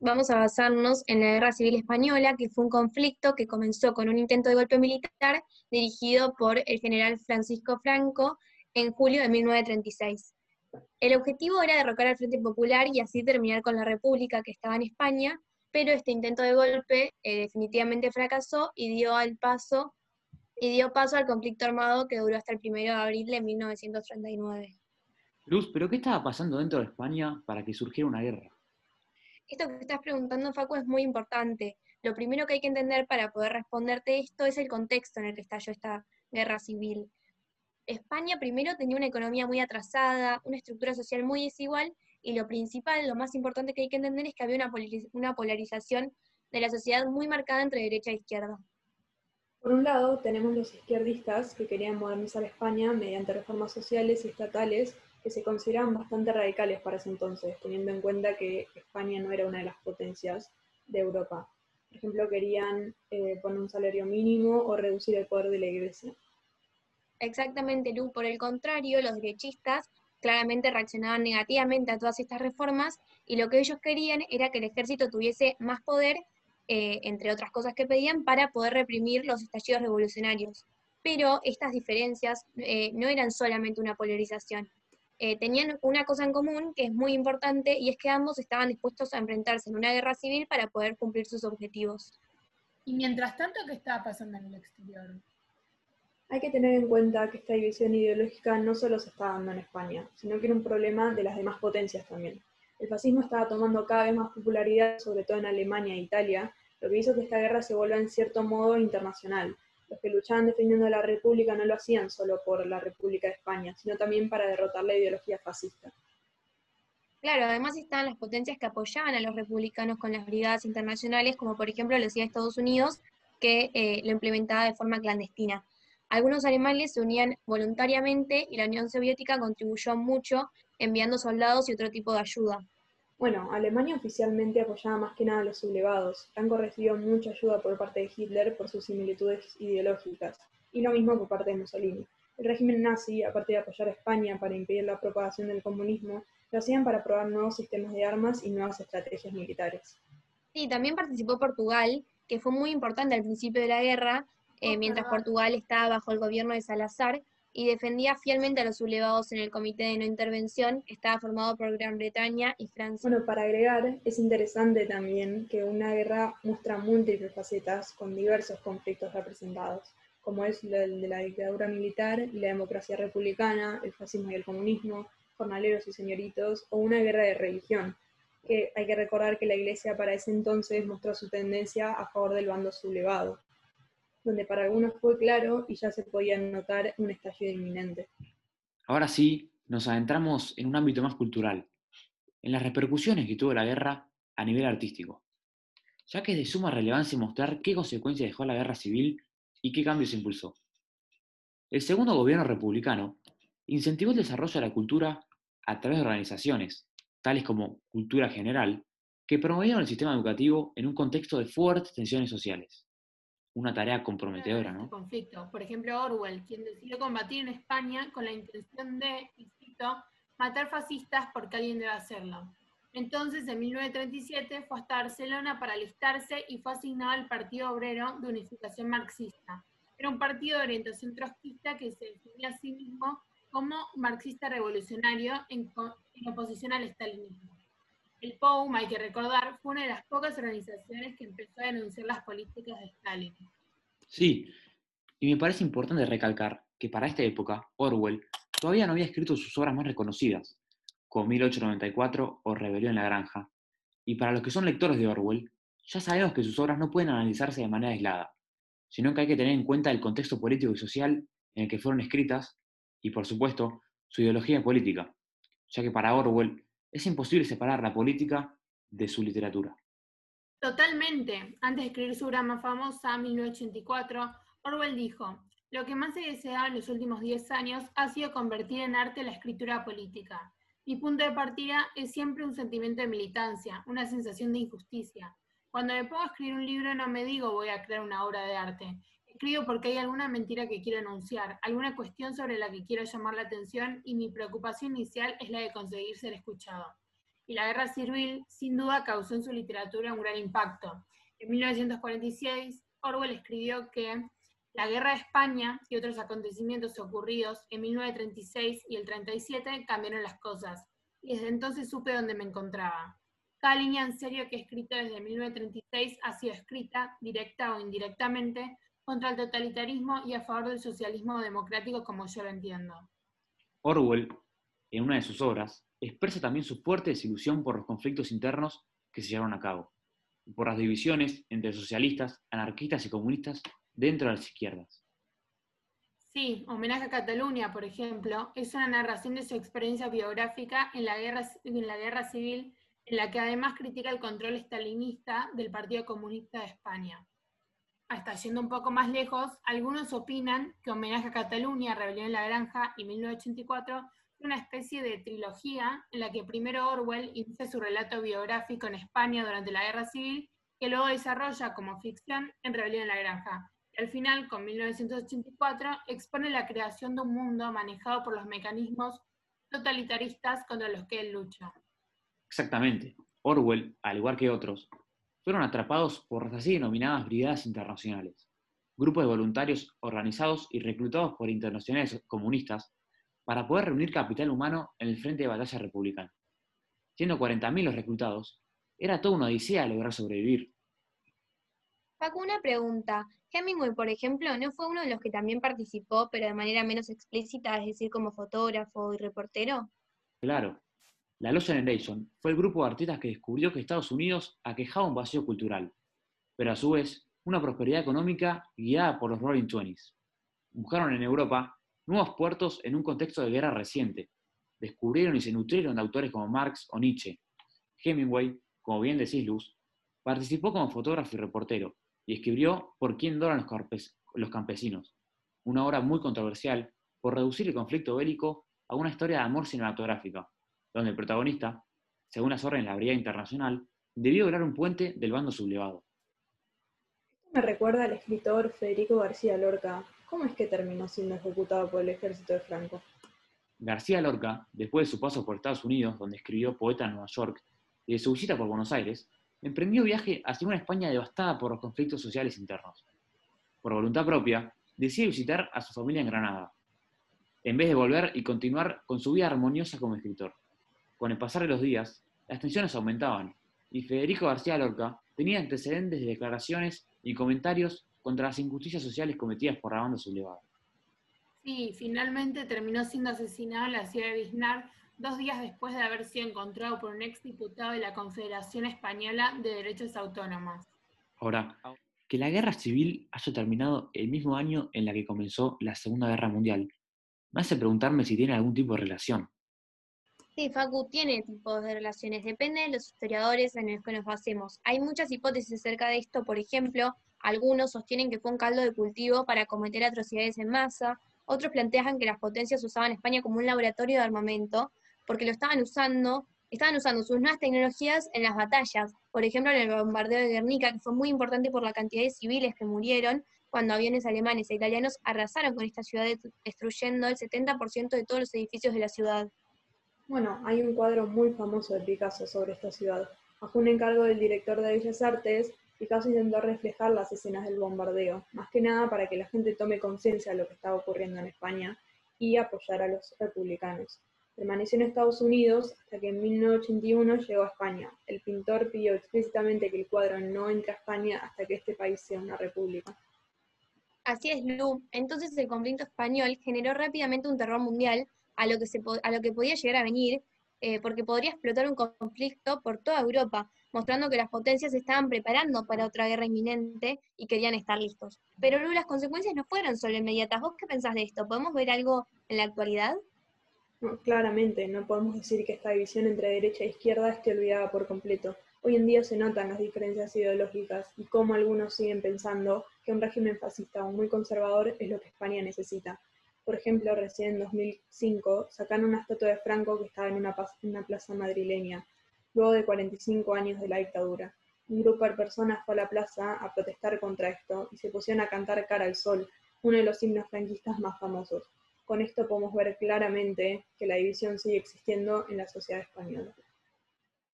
[0.00, 4.08] vamos a basarnos en la Guerra Civil Española, que fue un conflicto que comenzó con
[4.08, 8.38] un intento de golpe militar dirigido por el general Francisco Franco
[8.74, 10.34] en julio de 1936.
[11.00, 14.76] El objetivo era derrocar al Frente Popular y así terminar con la República que estaba
[14.76, 15.40] en España,
[15.70, 19.94] pero este intento de golpe eh, definitivamente fracasó y dio, paso,
[20.60, 24.78] y dio paso al conflicto armado que duró hasta el 1 de abril de 1939.
[25.46, 28.55] Luz, ¿pero qué estaba pasando dentro de España para que surgiera una guerra?
[29.48, 31.76] Esto que estás preguntando, Facu, es muy importante.
[32.02, 35.34] Lo primero que hay que entender para poder responderte esto es el contexto en el
[35.34, 37.10] que estalló esta guerra civil.
[37.86, 43.06] España primero tenía una economía muy atrasada, una estructura social muy desigual, y lo principal,
[43.06, 44.68] lo más importante que hay que entender es que había
[45.12, 46.12] una, polarización
[46.50, 48.58] de la sociedad muy marcada entre derecha e izquierda.
[49.60, 54.96] Por un lado, tenemos los izquierdistas que querían modernizar España mediante reformas sociales y estatales
[55.26, 59.44] que se consideraban bastante radicales para ese entonces, teniendo en cuenta que España no era
[59.44, 60.52] una de las potencias
[60.86, 61.50] de Europa.
[61.88, 66.14] Por ejemplo, querían eh, poner un salario mínimo o reducir el poder de la Iglesia.
[67.18, 68.12] Exactamente, Lu.
[68.12, 73.58] Por el contrario, los derechistas claramente reaccionaban negativamente a todas estas reformas y lo que
[73.58, 76.18] ellos querían era que el ejército tuviese más poder,
[76.68, 80.64] eh, entre otras cosas que pedían, para poder reprimir los estallidos revolucionarios.
[81.02, 84.70] Pero estas diferencias eh, no eran solamente una polarización,
[85.18, 88.68] eh, tenían una cosa en común que es muy importante y es que ambos estaban
[88.68, 92.18] dispuestos a enfrentarse en una guerra civil para poder cumplir sus objetivos.
[92.84, 95.16] Y mientras tanto, ¿qué estaba pasando en el exterior?
[96.28, 99.58] Hay que tener en cuenta que esta división ideológica no solo se estaba dando en
[99.60, 102.42] España, sino que era un problema de las demás potencias también.
[102.78, 106.90] El fascismo estaba tomando cada vez más popularidad, sobre todo en Alemania e Italia, lo
[106.90, 109.56] que hizo que esta guerra se vuelva en cierto modo internacional,
[109.88, 113.74] los que luchaban defendiendo la República no lo hacían solo por la República de España,
[113.76, 115.92] sino también para derrotar la ideología fascista.
[117.20, 121.56] Claro, además estaban las potencias que apoyaban a los republicanos con las brigadas internacionales, como
[121.56, 123.00] por ejemplo lo hacía Estados Unidos,
[123.40, 125.64] que eh, lo implementaba de forma clandestina.
[126.08, 131.90] Algunos alemanes se unían voluntariamente y la Unión Soviética contribuyó mucho enviando soldados y otro
[131.90, 132.58] tipo de ayuda.
[133.18, 136.28] Bueno, Alemania oficialmente apoyaba más que nada a los sublevados.
[136.34, 140.38] Franco recibió mucha ayuda por parte de Hitler por sus similitudes ideológicas,
[140.70, 142.06] y lo mismo por parte de Mussolini.
[142.36, 146.58] El régimen nazi, aparte de apoyar a España para impedir la propagación del comunismo, lo
[146.58, 149.98] hacían para probar nuevos sistemas de armas y nuevas estrategias militares.
[150.52, 154.26] Sí, también participó Portugal, que fue muy importante al principio de la guerra,
[154.60, 157.22] eh, mientras Portugal estaba bajo el gobierno de Salazar,
[157.56, 161.56] y defendía fielmente a los sublevados en el Comité de No Intervención, que estaba formado
[161.56, 163.08] por Gran Bretaña y Francia.
[163.08, 169.14] Bueno, para agregar, es interesante también que una guerra muestra múltiples facetas con diversos conflictos
[169.14, 169.90] representados,
[170.20, 174.44] como es el de la dictadura militar y la democracia republicana, el fascismo y el
[174.44, 175.08] comunismo,
[175.38, 177.96] jornaleros y señoritos, o una guerra de religión,
[178.46, 182.34] que hay que recordar que la Iglesia para ese entonces mostró su tendencia a favor
[182.34, 183.38] del bando sublevado
[184.26, 188.10] donde para algunos fue claro y ya se podía notar un estallido inminente.
[188.88, 191.66] Ahora sí, nos adentramos en un ámbito más cultural,
[192.42, 195.22] en las repercusiones que tuvo la guerra a nivel artístico,
[196.06, 199.22] ya que es de suma relevancia mostrar qué consecuencias dejó la guerra civil
[199.62, 200.54] y qué cambios impulsó.
[201.70, 203.18] El segundo gobierno republicano
[203.66, 205.24] incentivó el desarrollo de la cultura
[205.66, 206.88] a través de organizaciones,
[207.22, 208.84] tales como Cultura General,
[209.26, 212.85] que promovieron el sistema educativo en un contexto de fuertes tensiones sociales
[213.56, 214.84] una tarea comprometedora, ¿no?
[214.84, 215.50] Este conflicto.
[215.50, 219.96] Por ejemplo, Orwell, quien decidió combatir en España con la intención de, cito,
[220.38, 222.52] matar fascistas porque alguien debe hacerlo.
[222.92, 228.28] Entonces, en 1937 fue hasta Barcelona para alistarse y fue asignado al Partido Obrero de
[228.28, 229.64] Unificación Marxista.
[229.96, 235.32] Era un partido de orientación trotskista que se definía a sí mismo como marxista revolucionario
[235.48, 235.72] en,
[236.12, 237.55] en oposición al estalinismo.
[238.20, 242.06] El POUM, hay que recordar, fue una de las pocas organizaciones que empezó a denunciar
[242.06, 243.36] las políticas de Stalin.
[244.08, 244.50] Sí,
[245.20, 248.24] y me parece importante recalcar que para esta época, Orwell
[248.60, 250.58] todavía no había escrito sus obras más reconocidas,
[251.08, 253.50] como 1894 o Rebelión en la Granja.
[254.04, 255.50] Y para los que son lectores de Orwell,
[255.86, 258.34] ya sabemos que sus obras no pueden analizarse de manera aislada,
[258.88, 261.78] sino que hay que tener en cuenta el contexto político y social en el que
[261.78, 262.58] fueron escritas
[263.02, 265.14] y, por supuesto, su ideología política,
[265.68, 266.65] ya que para Orwell
[266.96, 268.54] es imposible separar la política
[268.90, 269.76] de su literatura.
[270.58, 271.58] Totalmente.
[271.60, 274.32] Antes de escribir su obra más famosa, 1984,
[274.62, 278.80] Orwell dijo, lo que más he deseado en los últimos 10 años ha sido convertir
[278.80, 280.54] en arte la escritura política.
[280.86, 285.36] Mi punto de partida es siempre un sentimiento de militancia, una sensación de injusticia.
[285.70, 288.42] Cuando me pongo a escribir un libro no me digo voy a crear una obra
[288.42, 288.96] de arte,
[289.36, 293.34] Escribo porque hay alguna mentira que quiero anunciar, alguna cuestión sobre la que quiero llamar
[293.34, 296.86] la atención y mi preocupación inicial es la de conseguir ser escuchado.
[297.46, 301.04] y la guerra civil sin duda causó en su literatura un gran impacto.
[301.38, 304.26] En 1946, Orwell escribió que
[304.72, 310.40] la guerra de España y otros acontecimientos ocurridos en 1936 y el 37 cambiaron las
[310.40, 310.88] cosas,
[311.20, 313.18] y desde entonces supe dónde me encontraba.
[313.58, 318.78] Cada línea en serio que he escrito desde 1936 ha sido escrita, directa o indirectamente,
[319.06, 323.08] contra el totalitarismo y a favor del socialismo democrático como yo lo entiendo.
[323.82, 324.28] Orwell,
[324.90, 329.22] en una de sus obras, expresa también su fuerte desilusión por los conflictos internos que
[329.22, 329.92] se llevaron a cabo,
[330.44, 333.62] y por las divisiones entre socialistas, anarquistas y comunistas
[333.94, 335.04] dentro de las izquierdas.
[336.32, 341.16] Sí, Homenaje a Cataluña, por ejemplo, es una narración de su experiencia biográfica en la
[341.16, 346.04] guerra, en la guerra civil, en la que además critica el control estalinista del Partido
[346.04, 347.24] Comunista de España
[348.08, 352.46] hasta yendo un poco más lejos, algunos opinan que Homenaje a Cataluña, Rebelión en la
[352.46, 353.98] Granja y 1984
[354.38, 358.96] es una especie de trilogía en la que primero Orwell inicia su relato biográfico en
[358.96, 360.48] España durante la Guerra Civil,
[360.78, 363.72] que luego desarrolla como ficción en Rebelión en la Granja.
[363.92, 369.18] Y al final, con 1984, expone la creación de un mundo manejado por los mecanismos
[369.70, 371.72] totalitaristas contra los que él lucha.
[372.48, 373.16] Exactamente.
[373.42, 374.88] Orwell, al igual que otros,
[375.46, 378.48] fueron atrapados por las así denominadas brigadas internacionales,
[378.96, 382.92] grupos de voluntarios organizados y reclutados por internacionales comunistas
[383.44, 386.30] para poder reunir capital humano en el frente de batalla republicano.
[387.16, 388.60] Siendo 40.000 los reclutados,
[388.98, 390.74] era toda una odisea lograr sobrevivir.
[392.18, 393.28] Paco, una pregunta.
[393.52, 397.08] Hemingway, por ejemplo, ¿no fue uno de los que también participó, pero de manera menos
[397.08, 399.92] explícita, es decir, como fotógrafo y reportero?
[400.40, 400.82] Claro,
[401.38, 405.14] la Lost Generation fue el grupo de artistas que descubrió que Estados Unidos aquejaba un
[405.14, 405.92] vacío cultural,
[406.56, 410.14] pero a su vez una prosperidad económica guiada por los Rolling Twenties.
[410.72, 414.30] Buscaron en Europa nuevos puertos en un contexto de guerra reciente.
[414.80, 417.38] Descubrieron y se nutrieron de autores como Marx o Nietzsche.
[418.02, 419.76] Hemingway, como bien decís Luz,
[420.22, 421.96] participó como fotógrafo y reportero
[422.26, 423.66] y escribió Por quién doran
[424.34, 425.14] los campesinos,
[425.64, 426.90] una obra muy controversial
[427.20, 430.48] por reducir el conflicto bélico a una historia de amor cinematográfica
[430.96, 431.84] donde el protagonista,
[432.26, 436.04] según las órdenes de la Brigada Internacional, debió volar un puente del bando sublevado.
[437.36, 440.04] Esto me recuerda al escritor Federico García Lorca.
[440.30, 443.02] ¿Cómo es que terminó siendo ejecutado por el ejército de Franco?
[443.78, 447.62] García Lorca, después de su paso por Estados Unidos, donde escribió Poeta en Nueva York,
[448.06, 449.28] y de su visita por Buenos Aires,
[449.60, 453.04] emprendió viaje hacia una España devastada por los conflictos sociales internos.
[453.82, 456.72] Por voluntad propia, decidió visitar a su familia en Granada,
[457.64, 460.54] en vez de volver y continuar con su vida armoniosa como escritor.
[461.16, 463.54] Con el pasar de los días, las tensiones aumentaban,
[463.90, 469.78] y Federico García Lorca tenía antecedentes de declaraciones y comentarios contra las injusticias sociales cometidas
[469.78, 470.60] por la banda sublevada.
[471.62, 476.24] Sí, finalmente terminó siendo asesinado en la ciudad de Biznar dos días después de haber
[476.24, 480.86] sido encontrado por un exdiputado de la Confederación Española de Derechos Autónomos.
[481.40, 481.76] Ahora,
[482.28, 486.28] que la guerra civil haya terminado el mismo año en la que comenzó la Segunda
[486.28, 486.92] Guerra Mundial,
[487.52, 489.48] me hace preguntarme si tiene algún tipo de relación.
[490.56, 494.80] Sí, Facu tiene tipos de relaciones, depende de los historiadores en los que nos basemos.
[494.84, 498.94] Hay muchas hipótesis acerca de esto, por ejemplo, algunos sostienen que fue un caldo de
[498.94, 503.66] cultivo para cometer atrocidades en masa, otros plantean que las potencias usaban España como un
[503.66, 504.90] laboratorio de armamento,
[505.26, 509.90] porque lo estaban usando, estaban usando sus nuevas tecnologías en las batallas, por ejemplo en
[509.90, 513.44] el bombardeo de Guernica, que fue muy importante por la cantidad de civiles que murieron
[513.68, 516.24] cuando aviones alemanes e italianos arrasaron con esta ciudad
[516.64, 519.50] destruyendo el 70% de todos los edificios de la ciudad.
[520.28, 523.28] Bueno, hay un cuadro muy famoso de Picasso sobre esta ciudad.
[523.60, 528.44] Bajo un encargo del director de Bellas Artes, Picasso intentó reflejar las escenas del bombardeo,
[528.52, 531.46] más que nada para que la gente tome conciencia de lo que estaba ocurriendo en
[531.46, 531.96] España
[532.40, 534.18] y apoyar a los republicanos.
[534.56, 538.10] Permaneció en Estados Unidos hasta que en 1981 llegó a España.
[538.26, 542.20] El pintor pidió explícitamente que el cuadro no entre a España hasta que este país
[542.20, 543.16] sea una república.
[544.24, 545.02] Así es, Lu.
[545.12, 549.40] Entonces el conflicto español generó rápidamente un terror mundial a lo que, se, a lo
[549.40, 550.42] que podía llegar a venir,
[550.80, 555.86] eh, porque podría explotar un conflicto por toda Europa, mostrando que las potencias estaban preparando
[555.86, 558.38] para otra guerra inminente y querían estar listos.
[558.60, 560.60] Pero luego las consecuencias no fueron solo inmediatas.
[560.60, 561.48] ¿Vos qué pensás de esto?
[561.48, 563.16] ¿Podemos ver algo en la actualidad?
[564.22, 568.54] claramente, no podemos decir que esta división entre derecha e izquierda esté olvidada por completo.
[568.82, 573.20] Hoy en día se notan las diferencias ideológicas y cómo algunos siguen pensando que un
[573.20, 576.20] régimen fascista o muy conservador es lo que España necesita.
[576.66, 581.32] Por ejemplo, recién en 2005 sacaron una estatua de Franco que estaba en una, plaza
[581.32, 582.04] madrileña,
[582.54, 584.52] luego de 45 años de la dictadura.
[584.88, 588.40] Un grupo de personas fue a la plaza a protestar contra esto y se pusieron
[588.40, 589.48] a cantar Cara al Sol,
[589.82, 591.70] uno de los himnos franquistas más famosos.
[592.04, 596.52] Con esto podemos ver claramente que la división sigue existiendo en la sociedad española.